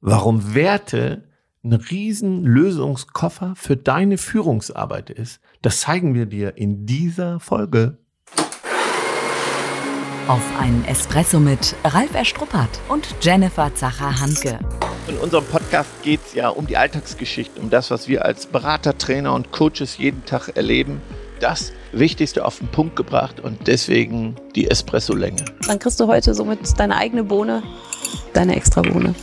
[0.00, 1.24] warum Werte
[1.64, 7.98] ein riesen Lösungskoffer für deine Führungsarbeit ist, das zeigen wir dir in dieser Folge.
[10.28, 14.58] Auf einen Espresso mit Ralf Erstruppert und Jennifer Zacher-Hanke.
[15.08, 18.98] In unserem Podcast geht es ja um die Alltagsgeschichte, um das, was wir als Berater,
[18.98, 21.00] Trainer und Coaches jeden Tag erleben.
[21.38, 25.44] Das Wichtigste auf den Punkt gebracht und deswegen die Espresso-Länge.
[25.66, 27.62] Dann kriegst du heute somit deine eigene Bohne,
[28.32, 29.14] deine extra Bohne.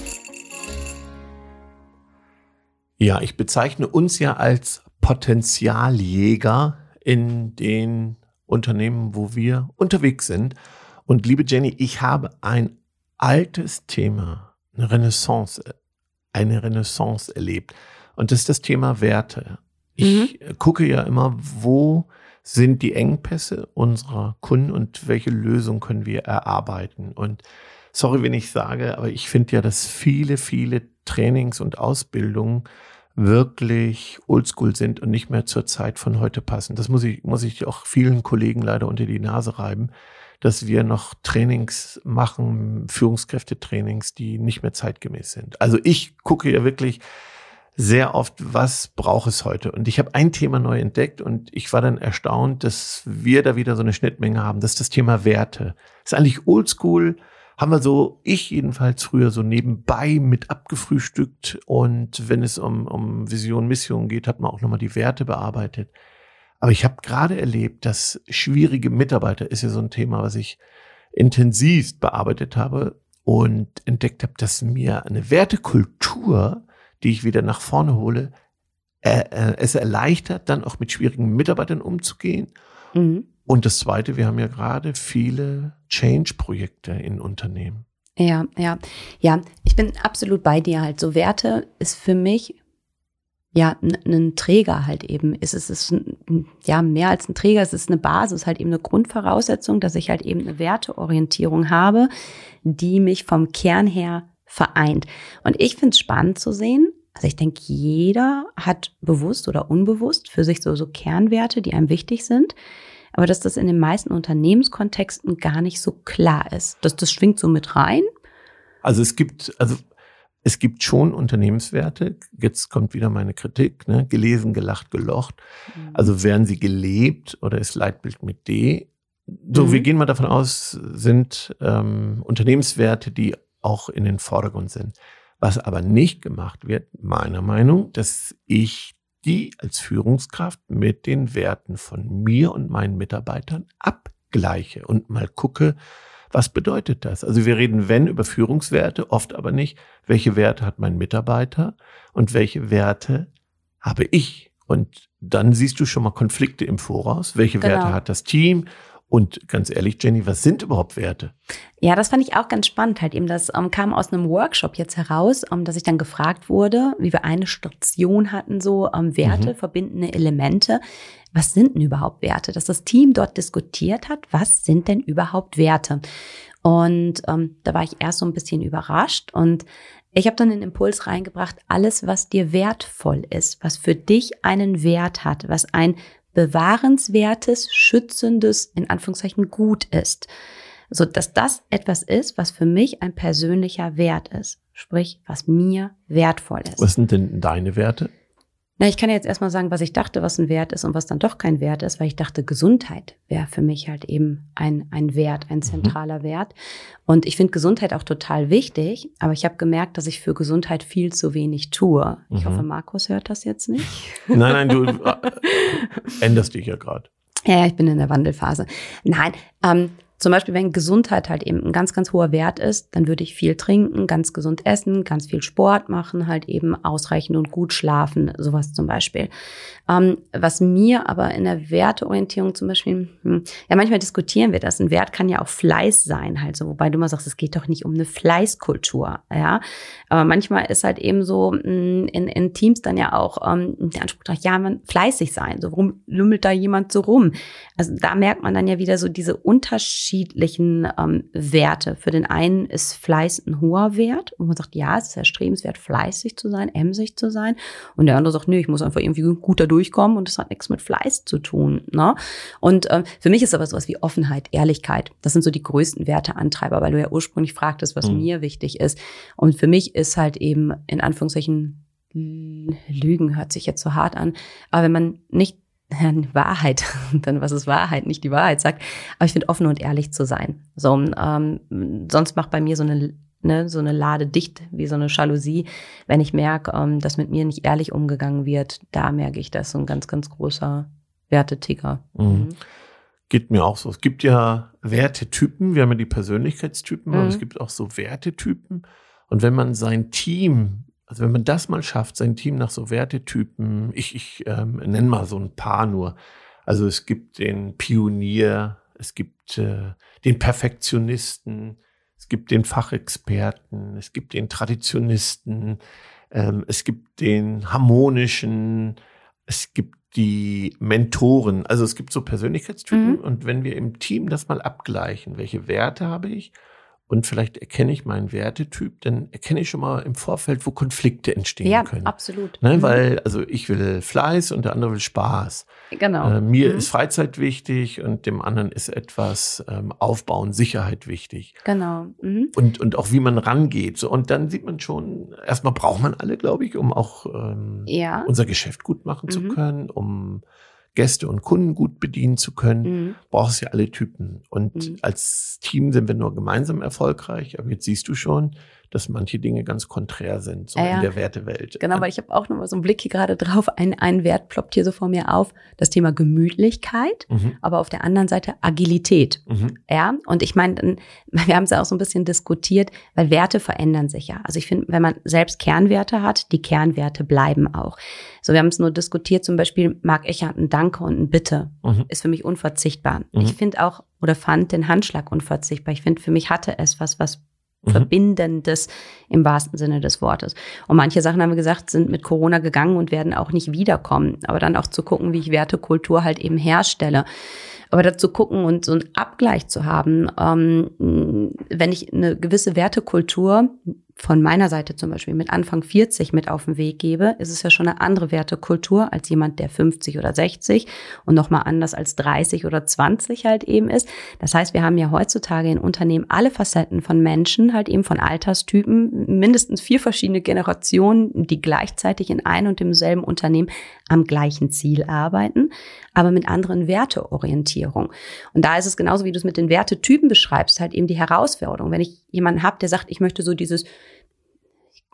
[3.03, 10.55] Ja, ich bezeichne uns ja als Potenzialjäger in den Unternehmen, wo wir unterwegs sind.
[11.05, 12.77] Und liebe Jenny, ich habe ein
[13.17, 15.61] altes Thema, eine Renaissance,
[16.31, 17.75] eine Renaissance erlebt.
[18.16, 19.58] Und das ist das Thema Werte.
[19.95, 20.58] Ich mhm.
[20.58, 22.08] gucke ja immer, wo
[22.41, 27.11] sind die Engpässe unserer Kunden und welche Lösung können wir erarbeiten.
[27.11, 27.44] Und
[27.91, 32.63] sorry, wenn ich sage, aber ich finde ja, dass viele, viele Trainings und Ausbildungen
[33.16, 36.75] wirklich oldschool sind und nicht mehr zur Zeit von heute passen.
[36.75, 39.92] Das muss ich, muss ich auch vielen Kollegen leider unter die Nase reiben,
[40.39, 45.61] dass wir noch Trainings machen, Führungskräftetrainings, die nicht mehr zeitgemäß sind.
[45.61, 47.00] Also ich gucke ja wirklich
[47.75, 49.72] sehr oft, was braucht es heute?
[49.72, 53.56] Und ich habe ein Thema neu entdeckt und ich war dann erstaunt, dass wir da
[53.56, 54.59] wieder so eine Schnittmenge haben.
[54.59, 55.75] Das ist das Thema Werte.
[56.03, 57.17] Das ist eigentlich oldschool,
[57.64, 61.59] haben wir so, ich jedenfalls früher so nebenbei mit abgefrühstückt.
[61.66, 65.89] Und wenn es um, um Vision, Mission geht, hat man auch nochmal die Werte bearbeitet.
[66.59, 70.59] Aber ich habe gerade erlebt, dass schwierige Mitarbeiter ist ja so ein Thema, was ich
[71.14, 76.67] intensivst bearbeitet habe und entdeckt habe, dass mir eine Wertekultur,
[77.02, 78.34] die ich wieder nach vorne hole,
[79.00, 82.52] äh, äh, es erleichtert, dann auch mit schwierigen Mitarbeitern umzugehen.
[82.94, 83.23] Mhm.
[83.45, 87.86] Und das Zweite, wir haben ja gerade viele Change-Projekte in Unternehmen.
[88.17, 88.80] Ja, ja,
[89.19, 89.41] ja.
[89.63, 91.00] Ich bin absolut bei dir halt.
[91.00, 92.55] So Werte ist für mich
[93.55, 95.38] ja ein Träger halt eben.
[95.39, 96.03] Es ist, es ist
[96.66, 97.61] ja mehr als ein Träger.
[97.61, 102.09] Es ist eine Basis, halt eben eine Grundvoraussetzung, dass ich halt eben eine Werteorientierung habe,
[102.63, 105.06] die mich vom Kern her vereint.
[105.44, 106.91] Und ich finde es spannend zu sehen.
[107.13, 111.89] Also ich denke, jeder hat bewusst oder unbewusst für sich so, so Kernwerte, die einem
[111.89, 112.56] wichtig sind
[113.13, 116.78] aber dass das in den meisten Unternehmenskontexten gar nicht so klar ist.
[116.81, 118.03] Das, das schwingt so mit rein.
[118.81, 119.78] Also es gibt, also
[120.44, 122.18] es gibt schon Unternehmenswerte.
[122.38, 124.06] Jetzt kommt wieder meine Kritik, ne?
[124.07, 125.35] gelesen, gelacht, gelocht.
[125.75, 125.91] Mhm.
[125.94, 128.90] Also werden sie gelebt oder ist Leitbild mit D?
[129.25, 129.72] So, mhm.
[129.72, 134.97] wir gehen mal davon aus, sind ähm, Unternehmenswerte, die auch in den Vordergrund sind.
[135.40, 138.95] Was aber nicht gemacht wird, meiner Meinung, dass ich
[139.25, 145.75] die als Führungskraft mit den Werten von mir und meinen Mitarbeitern abgleiche und mal gucke,
[146.31, 147.23] was bedeutet das?
[147.23, 151.78] Also wir reden, wenn, über Führungswerte, oft aber nicht, welche Werte hat mein Mitarbeiter
[152.12, 153.31] und welche Werte
[153.79, 154.51] habe ich?
[154.66, 157.38] Und dann siehst du schon mal Konflikte im Voraus.
[157.38, 157.73] Welche genau.
[157.73, 158.66] Werte hat das Team?
[159.13, 161.35] Und ganz ehrlich, Jenny, was sind überhaupt Werte?
[161.79, 163.00] Ja, das fand ich auch ganz spannend.
[163.00, 166.50] Halt eben, das ähm, kam aus einem Workshop jetzt heraus, ähm, dass ich dann gefragt
[166.50, 169.56] wurde, wie wir eine Station hatten, so ähm, Werte, mhm.
[169.56, 170.81] verbindende Elemente.
[171.31, 172.53] Was sind denn überhaupt Werte?
[172.53, 176.01] Dass das Team dort diskutiert hat, was sind denn überhaupt Werte?
[176.63, 179.63] Und ähm, da war ich erst so ein bisschen überrascht und
[180.16, 184.81] ich habe dann den Impuls reingebracht, alles, was dir wertvoll ist, was für dich einen
[184.81, 185.95] Wert hat, was ein
[186.33, 190.27] bewahrenswertes, schützendes, in Anführungszeichen gut ist.
[190.89, 194.59] So dass das etwas ist, was für mich ein persönlicher Wert ist.
[194.73, 196.81] Sprich, was mir wertvoll ist.
[196.81, 198.09] Was sind denn deine Werte?
[198.79, 201.06] Na, ich kann jetzt erstmal sagen, was ich dachte, was ein Wert ist und was
[201.06, 204.88] dann doch kein Wert ist, weil ich dachte, Gesundheit wäre für mich halt eben ein,
[204.89, 205.61] ein Wert, ein mhm.
[205.61, 206.23] zentraler mhm.
[206.23, 206.56] Wert.
[207.06, 210.83] Und ich finde Gesundheit auch total wichtig, aber ich habe gemerkt, dass ich für Gesundheit
[210.83, 212.17] viel zu wenig tue.
[212.31, 212.50] Ich mhm.
[212.50, 213.85] hoffe, Markus hört das jetzt nicht.
[214.28, 215.16] Nein, nein, du äh,
[216.22, 217.09] änderst dich ja gerade.
[217.45, 218.66] Ja, ich bin in der Wandelphase.
[219.03, 219.33] Nein,
[219.63, 219.91] ähm,
[220.23, 223.35] zum Beispiel, wenn Gesundheit halt eben ein ganz, ganz hoher Wert ist, dann würde ich
[223.35, 228.31] viel trinken, ganz gesund essen, ganz viel Sport machen, halt eben ausreichend und gut schlafen,
[228.38, 229.27] sowas zum Beispiel.
[229.89, 234.80] Ähm, was mir aber in der Werteorientierung zum Beispiel, hm, ja, manchmal diskutieren wir das.
[234.80, 237.57] Ein Wert kann ja auch Fleiß sein, halt so, wobei du mal sagst, es geht
[237.57, 239.59] doch nicht um eine Fleißkultur, ja.
[240.07, 244.03] Aber manchmal ist halt eben so hm, in, in Teams dann ja auch ähm, der
[244.03, 245.59] Anspruch, ja, man fleißig sein.
[245.59, 247.33] So, warum lümmelt da jemand so rum?
[247.75, 251.95] Also da merkt man dann ja wieder so diese Unterschiede unterschiedlichen ähm, Werte.
[251.95, 255.77] Für den einen ist Fleiß ein hoher Wert und man sagt, ja, es ist erstrebenswert,
[255.77, 257.56] fleißig zu sein, emsig zu sein.
[257.95, 260.50] Und der andere sagt, nee, ich muss einfach irgendwie gut da durchkommen und das hat
[260.50, 261.81] nichts mit Fleiß zu tun.
[261.92, 262.15] Ne?
[262.60, 265.12] Und ähm, für mich ist aber sowas wie Offenheit, Ehrlichkeit.
[265.21, 268.18] Das sind so die größten Werteantreiber, weil du ja ursprünglich fragtest, was mhm.
[268.18, 269.00] mir wichtig ist.
[269.36, 271.80] Und für mich ist halt eben in Anführungszeichen
[272.15, 274.33] Lügen hört sich jetzt so hart an.
[274.69, 275.57] Aber wenn man nicht
[276.34, 278.81] Wahrheit, dann was ist Wahrheit, nicht die Wahrheit sagt.
[279.18, 280.62] Aber ich finde offen und ehrlich zu sein.
[280.75, 281.60] So, ähm,
[282.12, 283.13] sonst macht bei mir so eine
[283.44, 285.66] ne, so eine Lade dicht wie so eine Jalousie.
[286.07, 289.72] Wenn ich merke, ähm, dass mit mir nicht ehrlich umgegangen wird, da merke ich, das
[289.72, 290.90] so ein ganz, ganz großer
[291.30, 292.04] Werteticker.
[292.13, 292.25] Mhm.
[292.25, 292.50] Mhm.
[293.30, 293.89] Geht mir auch so.
[293.89, 295.75] Es gibt ja Wertetypen.
[295.75, 297.19] Wir haben ja die Persönlichkeitstypen, mhm.
[297.19, 298.84] aber es gibt auch so Wertetypen.
[299.30, 302.89] Und wenn man sein Team also wenn man das mal schafft, sein Team nach so
[302.89, 306.15] Wertetypen, ich, ich ähm, nenne mal so ein paar nur.
[306.65, 311.77] Also es gibt den Pionier, es gibt äh, den Perfektionisten,
[312.17, 315.79] es gibt den Fachexperten, es gibt den Traditionisten,
[316.31, 318.95] ähm, es gibt den harmonischen,
[319.45, 321.65] es gibt die Mentoren.
[321.65, 323.19] Also es gibt so Persönlichkeitstypen mhm.
[323.19, 326.53] und wenn wir im Team das mal abgleichen, welche Werte habe ich
[327.13, 331.36] und vielleicht erkenne ich meinen Wertetyp, dann erkenne ich schon mal im Vorfeld, wo Konflikte
[331.36, 332.06] entstehen ja, können.
[332.06, 332.60] Ja, absolut.
[332.63, 332.81] Ne, mhm.
[332.81, 335.68] Weil, also ich will Fleiß und der andere will Spaß.
[335.92, 336.27] Genau.
[336.31, 336.80] Äh, mir mhm.
[336.80, 341.54] ist Freizeit wichtig und dem anderen ist etwas ähm, Aufbauen, Sicherheit wichtig.
[341.63, 342.07] Genau.
[342.19, 342.50] Mhm.
[342.56, 344.00] Und, und auch wie man rangeht.
[344.00, 347.83] So, und dann sieht man schon, erstmal braucht man alle, glaube ich, um auch ähm,
[347.86, 348.24] ja.
[348.27, 349.50] unser Geschäft gut machen zu mhm.
[349.50, 350.42] können, um
[350.95, 353.16] Gäste und Kunden gut bedienen zu können, mhm.
[353.31, 354.44] brauchst du ja alle Typen.
[354.50, 354.98] Und mhm.
[355.01, 357.60] als Team sind wir nur gemeinsam erfolgreich.
[357.60, 358.56] Aber jetzt siehst du schon,
[358.94, 361.80] dass manche Dinge ganz konträr sind, so ja, in der Wertewelt.
[361.80, 363.68] Genau, weil ich habe auch noch mal so einen Blick hier gerade drauf.
[363.78, 367.57] Ein, ein Wert ploppt hier so vor mir auf, das Thema Gemütlichkeit, mhm.
[367.62, 369.42] aber auf der anderen Seite Agilität.
[369.48, 369.78] Mhm.
[369.90, 370.98] Ja, und ich meine,
[371.31, 374.42] wir haben es ja auch so ein bisschen diskutiert, weil Werte verändern sich ja.
[374.44, 377.98] Also ich finde, wenn man selbst Kernwerte hat, die Kernwerte bleiben auch.
[378.42, 381.30] So, wir haben es nur diskutiert, zum Beispiel mag ich ja ein Danke und ein
[381.30, 381.72] Bitte.
[381.84, 382.06] Mhm.
[382.10, 383.22] Ist für mich unverzichtbar.
[383.31, 383.42] Mhm.
[383.42, 385.94] Ich finde auch oder fand den Handschlag unverzichtbar.
[385.94, 387.42] Ich finde, für mich hatte es was, was
[387.83, 387.91] Mhm.
[387.91, 388.88] Verbindendes
[389.30, 390.56] im wahrsten Sinne des Wortes.
[390.88, 394.38] Und manche Sachen haben wir gesagt, sind mit Corona gegangen und werden auch nicht wiederkommen.
[394.45, 397.25] Aber dann auch zu gucken, wie ich Wertekultur halt eben herstelle.
[397.89, 400.89] Aber dazu gucken und so einen Abgleich zu haben, ähm,
[401.69, 403.69] wenn ich eine gewisse Wertekultur
[404.24, 407.62] von meiner Seite zum Beispiel mit Anfang 40 mit auf den Weg gebe, ist es
[407.62, 410.88] ja schon eine andere Wertekultur als jemand, der 50 oder 60
[411.25, 414.08] und nochmal anders als 30 oder 20 halt eben ist.
[414.40, 418.18] Das heißt, wir haben ja heutzutage in Unternehmen alle Facetten von Menschen, halt eben von
[418.18, 423.72] Alterstypen, mindestens vier verschiedene Generationen, die gleichzeitig in ein und demselben Unternehmen
[424.08, 425.72] am gleichen Ziel arbeiten,
[426.14, 428.14] aber mit anderen Werteorientierung.
[428.54, 431.18] Und da ist es genauso, wie du es mit den Wertetypen beschreibst, halt eben die
[431.18, 431.92] Herausforderung.
[431.92, 433.84] Wenn ich jemanden habe, der sagt, ich möchte so dieses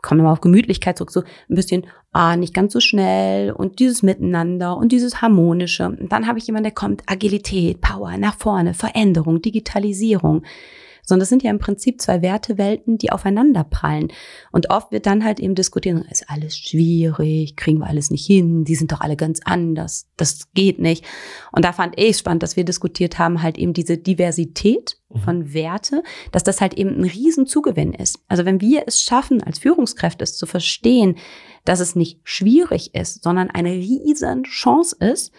[0.02, 4.02] komme nochmal auf Gemütlichkeit zurück, so ein bisschen, ah, nicht ganz so schnell und dieses
[4.02, 5.86] Miteinander und dieses Harmonische.
[5.86, 10.42] Und dann habe ich jemanden, der kommt, Agilität, Power, nach vorne, Veränderung, Digitalisierung
[11.04, 14.08] sondern das sind ja im Prinzip zwei Wertewelten, die aufeinander prallen.
[14.52, 18.64] Und oft wird dann halt eben diskutiert, ist alles schwierig, kriegen wir alles nicht hin,
[18.64, 21.04] die sind doch alle ganz anders, das geht nicht.
[21.52, 25.18] Und da fand ich spannend, dass wir diskutiert haben, halt eben diese Diversität mhm.
[25.20, 26.02] von Werte,
[26.32, 28.20] dass das halt eben ein Riesenzugewinn ist.
[28.28, 31.16] Also wenn wir es schaffen, als Führungskräfte es zu verstehen,
[31.64, 35.32] dass es nicht schwierig ist, sondern eine riesen Chance ist,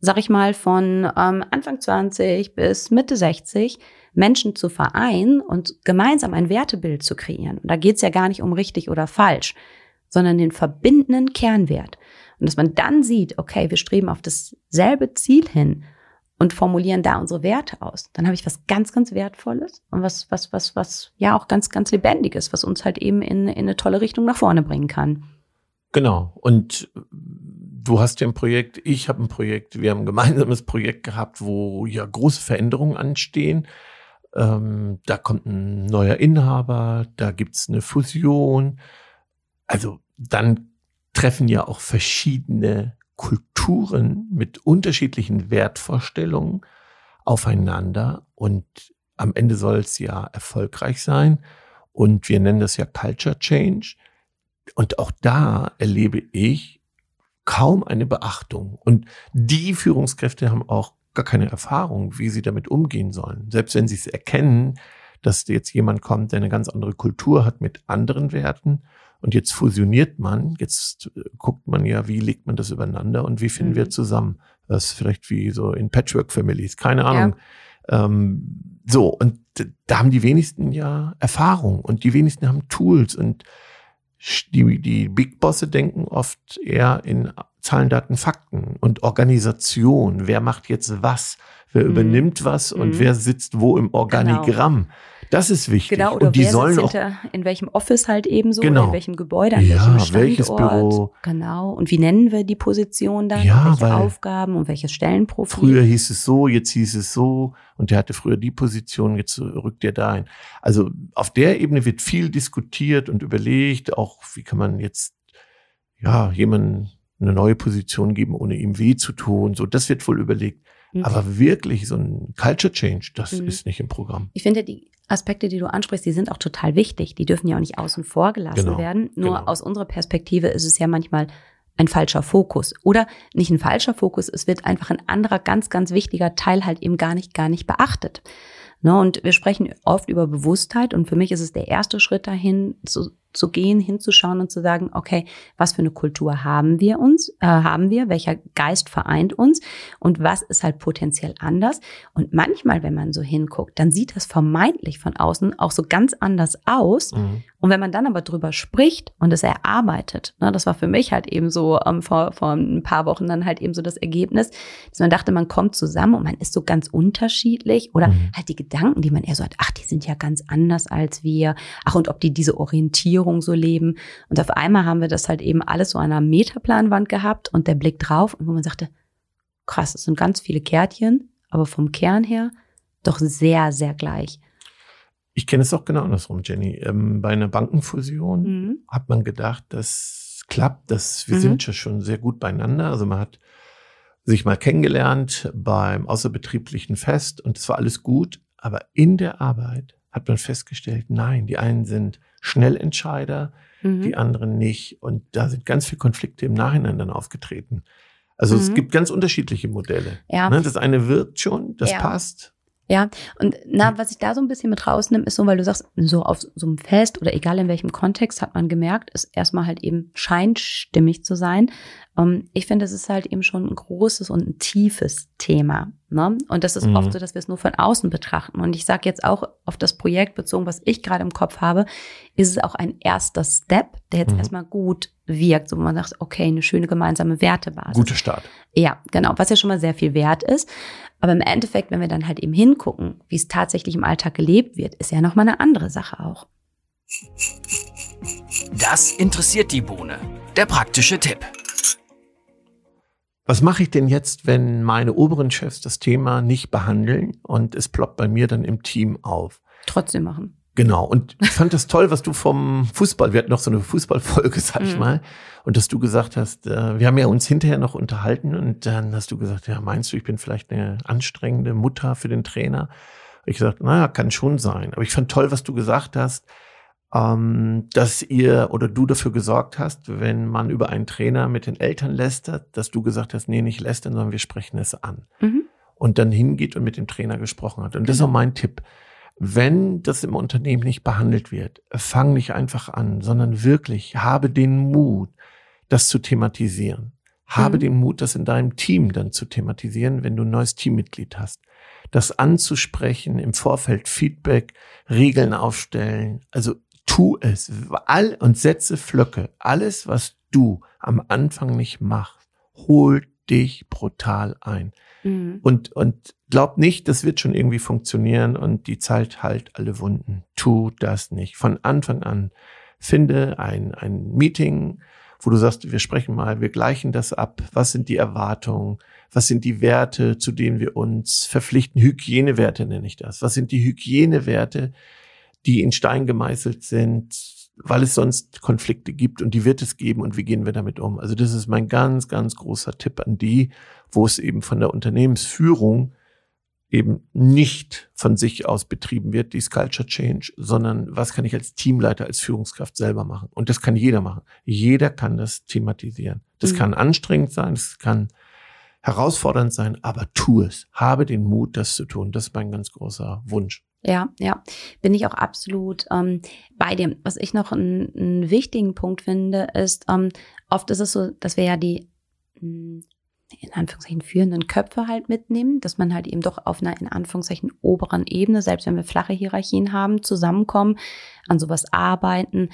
[0.00, 3.78] sag ich mal, von ähm, Anfang 20 bis Mitte 60,
[4.18, 7.58] Menschen zu vereinen und gemeinsam ein Wertebild zu kreieren.
[7.58, 9.54] Und da geht es ja gar nicht um richtig oder falsch,
[10.08, 11.98] sondern den verbindenden Kernwert.
[12.40, 15.84] Und dass man dann sieht, okay, wir streben auf dasselbe Ziel hin
[16.38, 18.10] und formulieren da unsere Werte aus.
[18.12, 21.70] Dann habe ich was ganz, ganz Wertvolles und was, was, was, was ja auch ganz,
[21.70, 25.24] ganz Lebendiges, was uns halt eben in, in eine tolle Richtung nach vorne bringen kann.
[25.92, 26.32] Genau.
[26.40, 31.04] Und du hast ja ein Projekt, ich habe ein Projekt, wir haben ein gemeinsames Projekt
[31.04, 33.66] gehabt, wo ja große Veränderungen anstehen.
[34.34, 38.78] Ähm, da kommt ein neuer Inhaber, da gibt's eine Fusion.
[39.66, 40.70] Also dann
[41.12, 46.60] treffen ja auch verschiedene Kulturen mit unterschiedlichen Wertvorstellungen
[47.24, 48.64] aufeinander und
[49.16, 51.40] am Ende soll es ja erfolgreich sein
[51.92, 53.96] und wir nennen das ja Culture Change.
[54.76, 56.80] Und auch da erlebe ich
[57.44, 58.78] kaum eine Beachtung.
[58.84, 63.50] Und die Führungskräfte haben auch gar keine Erfahrung, wie sie damit umgehen sollen.
[63.50, 64.78] Selbst wenn sie es erkennen,
[65.22, 68.82] dass jetzt jemand kommt, der eine ganz andere Kultur hat mit anderen Werten
[69.20, 73.40] und jetzt fusioniert man, jetzt äh, guckt man ja, wie legt man das übereinander und
[73.40, 73.76] wie finden mhm.
[73.76, 74.40] wir zusammen.
[74.68, 77.36] Das ist vielleicht wie so in Patchwork Families, keine Ahnung.
[77.88, 79.40] Ähm, so, und
[79.86, 83.44] da haben die wenigsten ja Erfahrung und die wenigsten haben Tools und
[84.50, 90.26] die, die Big Bosse denken oft eher in Zahlen, Daten, Fakten und Organisation.
[90.26, 91.38] Wer macht jetzt was?
[91.72, 91.90] Wer mhm.
[91.90, 92.98] übernimmt was und mhm.
[92.98, 94.74] wer sitzt wo im Organigramm?
[94.74, 94.94] Genau.
[95.30, 95.98] Das ist wichtig.
[95.98, 98.86] Genau, oder und die wer sollen auch hinter, in welchem Office halt eben so, genau.
[98.86, 100.14] in welchem Gebäude, an ja, welchem Standort.
[100.14, 101.14] Welches Büro.
[101.22, 101.72] Genau.
[101.72, 103.44] Und wie nennen wir die Position dann?
[103.44, 105.58] Ja, welche Aufgaben und welches Stellenprofil?
[105.58, 109.38] Früher hieß es so, jetzt hieß es so und der hatte früher die Position, jetzt
[109.38, 110.28] rückt der da ein.
[110.62, 115.14] Also auf der Ebene wird viel diskutiert und überlegt, auch wie kann man jetzt
[116.00, 119.54] ja jemanden eine neue Position geben, ohne ihm weh zu tun.
[119.54, 120.64] So, das wird wohl überlegt.
[120.92, 121.04] Mhm.
[121.04, 123.48] Aber wirklich so ein Culture Change, das mhm.
[123.48, 124.30] ist nicht im Programm.
[124.32, 127.14] Ich finde, die Aspekte, die du ansprichst, die sind auch total wichtig.
[127.14, 128.78] Die dürfen ja auch nicht außen vor gelassen genau.
[128.78, 129.10] werden.
[129.14, 129.46] Nur genau.
[129.46, 131.28] aus unserer Perspektive ist es ja manchmal
[131.76, 132.74] ein falscher Fokus.
[132.82, 136.82] Oder nicht ein falscher Fokus, es wird einfach ein anderer ganz, ganz wichtiger Teil halt
[136.82, 138.22] eben gar nicht, gar nicht beachtet.
[138.80, 142.28] Ne, und wir sprechen oft über Bewusstheit und für mich ist es der erste Schritt
[142.28, 145.24] dahin, zu, zu gehen, hinzuschauen und zu sagen, okay,
[145.56, 149.60] was für eine Kultur haben wir uns, äh, haben wir, welcher Geist vereint uns
[149.98, 151.80] und was ist halt potenziell anders.
[152.12, 156.14] Und manchmal, wenn man so hinguckt, dann sieht das vermeintlich von außen auch so ganz
[156.18, 157.12] anders aus.
[157.12, 157.42] Mhm.
[157.60, 161.12] Und wenn man dann aber drüber spricht und es erarbeitet, ne, das war für mich
[161.12, 164.50] halt eben so ähm, vor, vor ein paar Wochen dann halt eben so das Ergebnis,
[164.90, 168.30] dass man dachte, man kommt zusammen und man ist so ganz unterschiedlich oder mhm.
[168.34, 171.24] halt die Gedanken, die man eher so hat, ach, die sind ja ganz anders als
[171.24, 173.96] wir, ach, und ob die diese Orientierung so leben.
[174.28, 177.66] Und auf einmal haben wir das halt eben alles so an einer Metaplanwand gehabt und
[177.66, 178.88] der Blick drauf und wo man sagte,
[179.66, 182.52] krass, es sind ganz viele Kärtchen, aber vom Kern her
[183.02, 184.38] doch sehr, sehr gleich.
[185.38, 186.80] Ich kenne es auch genau andersrum, Jenny.
[186.82, 188.78] Ähm, bei einer Bankenfusion mhm.
[188.88, 191.40] hat man gedacht, das klappt, dass wir mhm.
[191.40, 192.86] sind ja schon sehr gut beieinander.
[192.86, 193.38] Also man hat
[194.24, 198.40] sich mal kennengelernt beim außerbetrieblichen Fest und es war alles gut.
[198.56, 203.52] Aber in der Arbeit hat man festgestellt, nein, die einen sind Schnellentscheider,
[203.82, 204.02] mhm.
[204.02, 205.00] die anderen nicht.
[205.00, 207.84] Und da sind ganz viele Konflikte im Nachhinein dann aufgetreten.
[208.36, 208.74] Also es mhm.
[208.74, 210.18] gibt ganz unterschiedliche Modelle.
[210.28, 210.50] Ja.
[210.50, 212.00] Ne, das eine wirkt schon, das ja.
[212.00, 212.56] passt.
[212.90, 213.98] Ja, und na, hm.
[213.98, 216.40] was ich da so ein bisschen mit rausnehme, ist so, weil du sagst, so auf
[216.40, 220.10] so einem Fest oder egal in welchem Kontext hat man gemerkt, ist erstmal halt eben
[220.14, 221.70] scheint stimmig zu sein.
[222.16, 225.92] Um, ähm, ich finde, es ist halt eben schon ein großes und ein tiefes Thema.
[226.08, 226.38] Ne?
[226.48, 226.96] Und das ist mhm.
[226.96, 228.60] oft so, dass wir es nur von außen betrachten.
[228.60, 231.84] Und ich sage jetzt auch auf das Projekt bezogen, was ich gerade im Kopf habe,
[232.36, 234.38] ist es auch ein erster Step, der jetzt mhm.
[234.38, 237.94] erstmal gut wirkt, so wo man sagt, okay, eine schöne gemeinsame Wertebasis.
[237.94, 238.42] Guter Start.
[238.74, 240.68] Ja, genau, was ja schon mal sehr viel wert ist.
[241.20, 244.76] Aber im Endeffekt, wenn wir dann halt eben hingucken, wie es tatsächlich im Alltag gelebt
[244.76, 246.46] wird, ist ja nochmal eine andere Sache auch.
[248.78, 250.18] Das interessiert die Bohne.
[250.56, 251.44] Der praktische Tipp.
[253.46, 257.88] Was mache ich denn jetzt, wenn meine oberen Chefs das Thema nicht behandeln und es
[257.88, 259.62] ploppt bei mir dann im Team auf?
[259.86, 260.57] Trotzdem machen.
[260.78, 261.04] Genau.
[261.04, 264.60] Und ich fand das toll, was du vom Fußball, wir hatten noch so eine Fußballfolge,
[264.60, 265.00] sag ich mhm.
[265.00, 265.20] mal,
[265.64, 269.12] und dass du gesagt hast, äh, wir haben ja uns hinterher noch unterhalten und dann
[269.12, 272.90] hast du gesagt, ja, meinst du, ich bin vielleicht eine anstrengende Mutter für den Trainer?
[273.44, 274.92] Ich gesagt, naja, kann schon sein.
[274.92, 276.46] Aber ich fand toll, was du gesagt hast,
[277.12, 281.80] ähm, dass ihr oder du dafür gesorgt hast, wenn man über einen Trainer mit den
[281.80, 285.26] Eltern lästert, dass du gesagt hast, nee, nicht lästern, sondern wir sprechen es an.
[285.40, 285.64] Mhm.
[285.96, 287.96] Und dann hingeht und mit dem Trainer gesprochen hat.
[287.96, 288.06] Und genau.
[288.06, 288.80] das ist auch mein Tipp
[289.38, 294.78] wenn das im Unternehmen nicht behandelt wird, fang nicht einfach an, sondern wirklich habe den
[294.78, 295.30] Mut,
[295.88, 297.12] das zu thematisieren.
[297.46, 297.80] Habe mhm.
[297.80, 301.60] den Mut, das in deinem Team dann zu thematisieren, wenn du ein neues Teammitglied hast.
[302.10, 304.74] Das anzusprechen, im Vorfeld Feedback,
[305.08, 306.40] Regeln aufstellen.
[306.50, 306.76] Also
[307.06, 307.70] tu es.
[308.06, 309.50] All und setze Flöcke.
[309.58, 314.92] Alles, was du am Anfang nicht machst, hol dich brutal ein.
[315.22, 315.60] Mhm.
[315.62, 320.44] Und, und glaub nicht, das wird schon irgendwie funktionieren und die Zeit halt alle Wunden.
[320.56, 321.56] Tu das nicht.
[321.56, 322.50] Von Anfang an
[322.98, 324.98] finde ein, ein Meeting,
[325.40, 327.62] wo du sagst, wir sprechen mal, wir gleichen das ab.
[327.72, 328.98] Was sind die Erwartungen?
[329.30, 332.00] Was sind die Werte, zu denen wir uns verpflichten?
[332.00, 333.40] Hygienewerte nenne ich das.
[333.42, 334.92] Was sind die Hygienewerte,
[335.66, 337.57] die in Stein gemeißelt sind?
[337.82, 341.00] Weil es sonst Konflikte gibt und die wird es geben und wie gehen wir damit
[341.00, 341.18] um?
[341.18, 343.70] Also das ist mein ganz, ganz großer Tipp an die,
[344.10, 346.12] wo es eben von der Unternehmensführung
[346.90, 351.74] eben nicht von sich aus betrieben wird, dies Culture Change, sondern was kann ich als
[351.74, 353.48] Teamleiter, als Führungskraft selber machen?
[353.52, 354.42] Und das kann jeder machen.
[354.64, 356.40] Jeder kann das thematisieren.
[356.58, 356.76] Das mhm.
[356.76, 358.28] kann anstrengend sein, das kann
[359.02, 360.88] herausfordernd sein, aber tu es.
[360.92, 362.32] Habe den Mut, das zu tun.
[362.32, 363.84] Das ist mein ganz großer Wunsch.
[364.02, 364.62] Ja, ja,
[365.02, 366.40] bin ich auch absolut ähm,
[366.76, 367.16] bei dem.
[367.24, 370.28] Was ich noch einen, einen wichtigen Punkt finde, ist, ähm,
[370.70, 372.08] oft ist es so, dass wir ja die
[372.60, 373.02] mh, hm,
[373.60, 377.72] in Anführungszeichen führenden Köpfe halt mitnehmen, dass man halt eben doch auf einer in Anführungszeichen
[377.80, 380.98] oberen Ebene, selbst wenn wir flache Hierarchien haben, zusammenkommen,
[381.48, 382.68] an sowas arbeiten.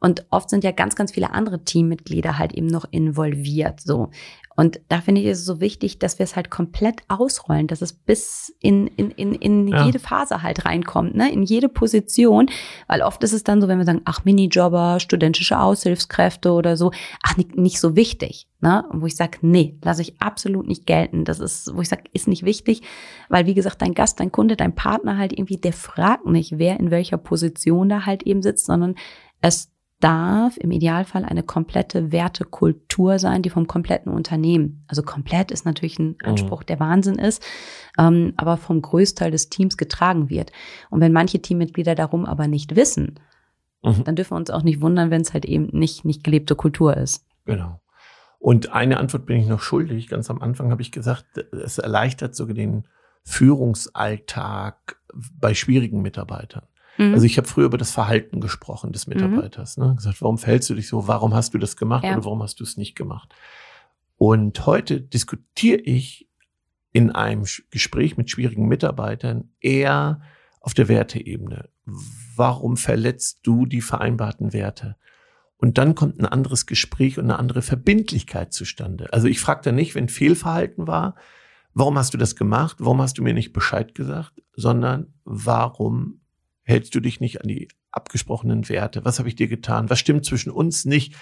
[0.00, 4.10] Und oft sind ja ganz, ganz viele andere Teammitglieder halt eben noch involviert, so.
[4.56, 7.92] Und da finde ich es so wichtig, dass wir es halt komplett ausrollen, dass es
[7.92, 9.84] bis in, in, in, in ja.
[9.84, 11.32] jede Phase halt reinkommt, ne?
[11.32, 12.48] in jede Position.
[12.86, 16.92] Weil oft ist es dann so, wenn wir sagen, ach, Minijobber, studentische Aushilfskräfte oder so,
[17.22, 18.46] ach, nicht, nicht so wichtig.
[18.60, 18.84] Ne?
[18.90, 21.24] Und wo ich sage, nee, lasse ich absolut nicht gelten.
[21.24, 22.82] Das ist, wo ich sage, ist nicht wichtig,
[23.28, 26.78] weil wie gesagt, dein Gast, dein Kunde, dein Partner halt irgendwie, der fragt nicht, wer
[26.78, 28.94] in welcher Position da halt eben sitzt, sondern
[29.40, 29.70] es
[30.00, 35.98] darf im Idealfall eine komplette Wertekultur sein, die vom kompletten Unternehmen, also komplett ist natürlich
[35.98, 36.28] ein mhm.
[36.28, 37.42] Anspruch, der Wahnsinn ist,
[37.98, 40.52] ähm, aber vom Größteil des Teams getragen wird.
[40.90, 43.20] Und wenn manche Teammitglieder darum aber nicht wissen,
[43.82, 44.04] mhm.
[44.04, 46.96] dann dürfen wir uns auch nicht wundern, wenn es halt eben nicht, nicht gelebte Kultur
[46.96, 47.26] ist.
[47.44, 47.80] Genau.
[48.38, 50.08] Und eine Antwort bin ich noch schuldig.
[50.08, 52.86] Ganz am Anfang habe ich gesagt, es erleichtert sogar den
[53.22, 55.00] Führungsalltag
[55.40, 56.66] bei schwierigen Mitarbeitern.
[56.98, 57.14] Mhm.
[57.14, 59.14] Also ich habe früher über das Verhalten gesprochen des mhm.
[59.14, 59.76] Mitarbeiters.
[59.76, 59.84] Mhm.
[59.84, 59.94] Ne?
[59.96, 61.08] Gesagt, warum fällst du dich so?
[61.08, 62.12] Warum hast du das gemacht ja.
[62.12, 63.34] oder warum hast du es nicht gemacht?
[64.16, 66.28] Und heute diskutiere ich
[66.92, 70.20] in einem Gespräch mit schwierigen Mitarbeitern eher
[70.60, 71.68] auf der Werteebene.
[71.84, 74.96] Warum verletzt du die vereinbarten Werte?
[75.56, 79.12] Und dann kommt ein anderes Gespräch und eine andere Verbindlichkeit zustande.
[79.12, 81.16] Also ich frage da nicht, wenn Fehlverhalten war,
[81.74, 82.76] warum hast du das gemacht?
[82.78, 84.42] Warum hast du mir nicht Bescheid gesagt?
[84.54, 86.20] Sondern warum
[86.64, 89.04] hältst du dich nicht an die abgesprochenen Werte?
[89.04, 89.90] Was habe ich dir getan?
[89.90, 91.14] Was stimmt zwischen uns nicht?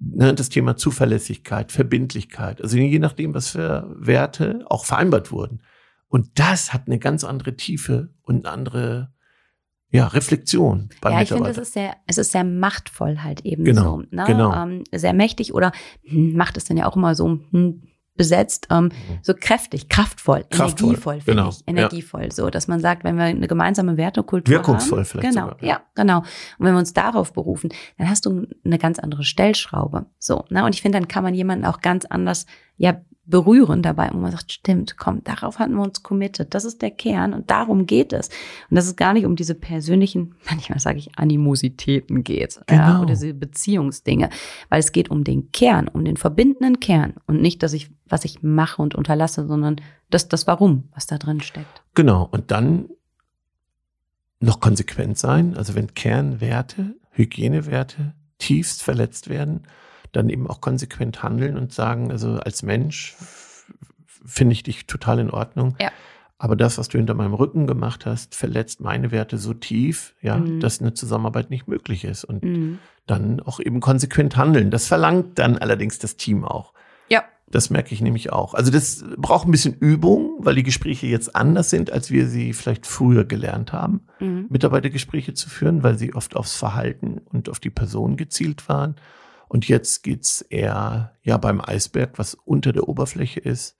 [0.00, 5.60] Ne, das Thema Zuverlässigkeit, Verbindlichkeit, also je nachdem, was für Werte auch vereinbart wurden.
[6.06, 9.12] Und das hat eine ganz andere Tiefe und eine andere
[9.90, 13.64] ja, Reflexion beim Ja, ich finde, es ist sehr, es ist sehr machtvoll halt eben
[13.64, 14.04] genau, so.
[14.10, 14.24] Ne?
[14.26, 14.54] Genau.
[14.54, 15.72] Ähm, sehr mächtig oder
[16.04, 17.82] hm, macht es dann ja auch immer so, hm,
[18.18, 18.90] besetzt, ähm, mhm.
[19.22, 21.48] so kräftig, kraftvoll, kraftvoll energievoll, genau.
[21.48, 22.30] ich, energievoll, ja.
[22.30, 25.68] so, dass man sagt, wenn wir eine gemeinsame Wertekultur Wirkungsvoll haben, vielleicht genau, sogar, ja.
[25.68, 25.80] ja.
[25.94, 30.44] genau, und wenn wir uns darauf berufen, dann hast du eine ganz andere Stellschraube, so,
[30.50, 32.44] ne, und ich finde, dann kann man jemanden auch ganz anders,
[32.76, 36.54] ja, berühren dabei, wo man sagt, stimmt, komm, darauf hatten wir uns committed.
[36.54, 38.28] Das ist der Kern und darum geht es.
[38.70, 42.82] Und dass es gar nicht um diese persönlichen, manchmal sage ich, Animositäten geht genau.
[42.82, 44.30] ja, oder diese Beziehungsdinge,
[44.70, 48.24] weil es geht um den Kern, um den verbindenden Kern und nicht, dass ich, was
[48.24, 49.76] ich mache und unterlasse, sondern
[50.10, 51.82] das, das Warum, was da drin steckt.
[51.94, 52.26] Genau.
[52.30, 52.88] Und dann
[54.40, 55.56] noch konsequent sein.
[55.56, 59.64] Also wenn Kernwerte, Hygienewerte tiefst verletzt werden,
[60.12, 63.16] dann eben auch konsequent handeln und sagen, also als Mensch
[64.24, 65.76] finde ich dich total in Ordnung.
[65.80, 65.90] Ja.
[66.38, 70.36] Aber das, was du hinter meinem Rücken gemacht hast, verletzt meine Werte so tief, ja,
[70.36, 70.60] mhm.
[70.60, 72.24] dass eine Zusammenarbeit nicht möglich ist.
[72.24, 72.78] Und mhm.
[73.06, 74.70] dann auch eben konsequent handeln.
[74.70, 76.74] Das verlangt dann allerdings das Team auch.
[77.08, 77.24] Ja.
[77.50, 78.54] Das merke ich nämlich auch.
[78.54, 82.52] Also das braucht ein bisschen Übung, weil die Gespräche jetzt anders sind, als wir sie
[82.52, 84.46] vielleicht früher gelernt haben, mhm.
[84.48, 88.94] Mitarbeitergespräche zu führen, weil sie oft aufs Verhalten und auf die Person gezielt waren.
[89.48, 93.76] Und jetzt geht's eher ja beim Eisberg, was unter der Oberfläche ist,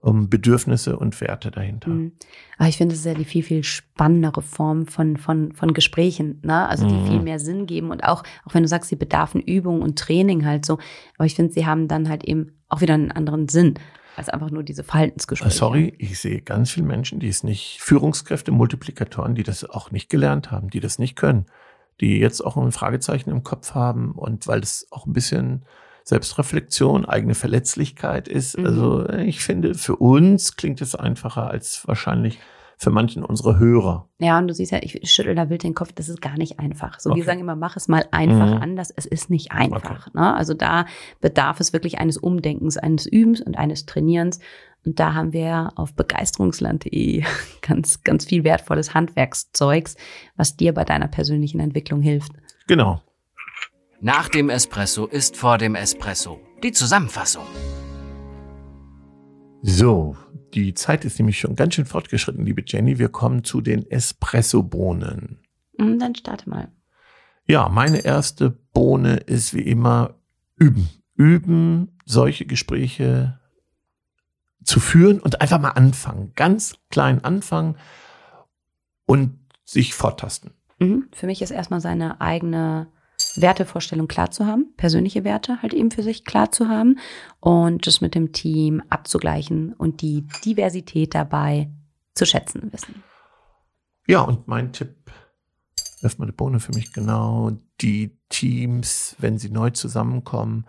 [0.00, 1.90] um Bedürfnisse und Werte dahinter.
[1.90, 2.12] Mhm.
[2.56, 6.40] Aber ich finde, es ist ja die viel, viel spannendere Form von, von, von Gesprächen,
[6.44, 6.68] ne?
[6.68, 7.06] Also die mhm.
[7.06, 10.46] viel mehr Sinn geben und auch, auch wenn du sagst, sie bedarfen Übung und Training
[10.46, 10.78] halt so.
[11.16, 13.74] Aber ich finde, sie haben dann halt eben auch wieder einen anderen Sinn
[14.14, 15.54] als einfach nur diese Verhaltensgespräche.
[15.54, 20.10] Sorry, ich sehe ganz viele Menschen, die es nicht, Führungskräfte, Multiplikatoren, die das auch nicht
[20.10, 21.46] gelernt haben, die das nicht können
[22.00, 25.64] die jetzt auch ein Fragezeichen im Kopf haben und weil es auch ein bisschen
[26.04, 28.56] Selbstreflexion, eigene Verletzlichkeit ist.
[28.56, 28.66] Mhm.
[28.66, 32.38] Also ich finde, für uns klingt es einfacher als wahrscheinlich
[32.78, 34.08] für manchen unserer Hörer.
[34.20, 36.60] Ja, und du siehst ja, ich schüttel da wild den Kopf, das ist gar nicht
[36.60, 37.00] einfach.
[37.00, 37.18] So, okay.
[37.18, 38.62] wir sagen immer, mach es mal einfach mhm.
[38.62, 38.92] anders.
[38.94, 40.06] Es ist nicht einfach.
[40.06, 40.18] Okay.
[40.18, 40.34] Ne?
[40.34, 40.86] Also da
[41.20, 44.38] bedarf es wirklich eines Umdenkens, eines Übens und eines Trainierens.
[44.86, 47.24] Und da haben wir auf begeisterungsland.de
[47.62, 49.96] ganz, ganz viel wertvolles Handwerkszeugs,
[50.36, 52.30] was dir bei deiner persönlichen Entwicklung hilft.
[52.68, 53.02] Genau.
[54.00, 56.38] Nach dem Espresso ist vor dem Espresso.
[56.62, 57.42] Die Zusammenfassung.
[59.62, 60.16] So,
[60.54, 62.98] die Zeit ist nämlich schon ganz schön fortgeschritten, liebe Jenny.
[62.98, 65.40] Wir kommen zu den Espresso-Bohnen.
[65.76, 66.68] Mhm, dann starte mal.
[67.46, 70.14] Ja, meine erste Bohne ist wie immer
[70.56, 70.88] üben.
[71.14, 73.40] Üben, solche Gespräche
[74.62, 76.32] zu führen und einfach mal anfangen.
[76.36, 77.76] Ganz klein anfangen
[79.06, 80.52] und sich vortasten.
[80.78, 81.08] Mhm.
[81.12, 82.88] Für mich ist erstmal seine eigene
[83.40, 86.98] Wertevorstellung klar zu haben, persönliche Werte halt eben für sich klar zu haben
[87.40, 91.70] und das mit dem Team abzugleichen und die Diversität dabei
[92.14, 93.02] zu schätzen wissen.
[94.06, 95.10] Ja, und mein Tipp,
[96.18, 100.66] mal die Bohne für mich genau, die Teams, wenn sie neu zusammenkommen,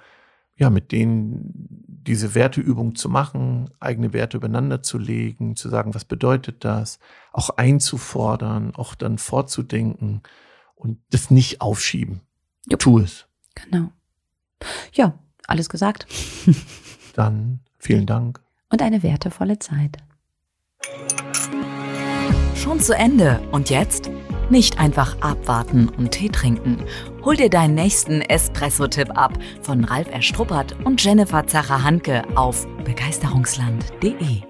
[0.58, 1.54] ja, mit denen
[1.88, 7.00] diese Werteübung zu machen, eigene Werte übereinander zu legen, zu sagen, was bedeutet das,
[7.32, 10.22] auch einzufordern, auch dann vorzudenken
[10.76, 12.22] und das nicht aufschieben.
[12.68, 12.80] Jupp.
[12.80, 13.28] Tu es.
[13.56, 13.92] Genau.
[14.94, 15.18] Ja,
[15.48, 16.06] alles gesagt.
[17.16, 18.42] Dann vielen Dank.
[18.70, 19.98] Und eine wertevolle Zeit.
[22.56, 23.40] Schon zu Ende.
[23.52, 24.10] Und jetzt?
[24.50, 26.84] Nicht einfach abwarten und Tee trinken.
[27.24, 34.49] Hol dir deinen nächsten Espresso-Tipp ab von Ralf Erstruppert und Jennifer Zacher-Hanke auf begeisterungsland.de.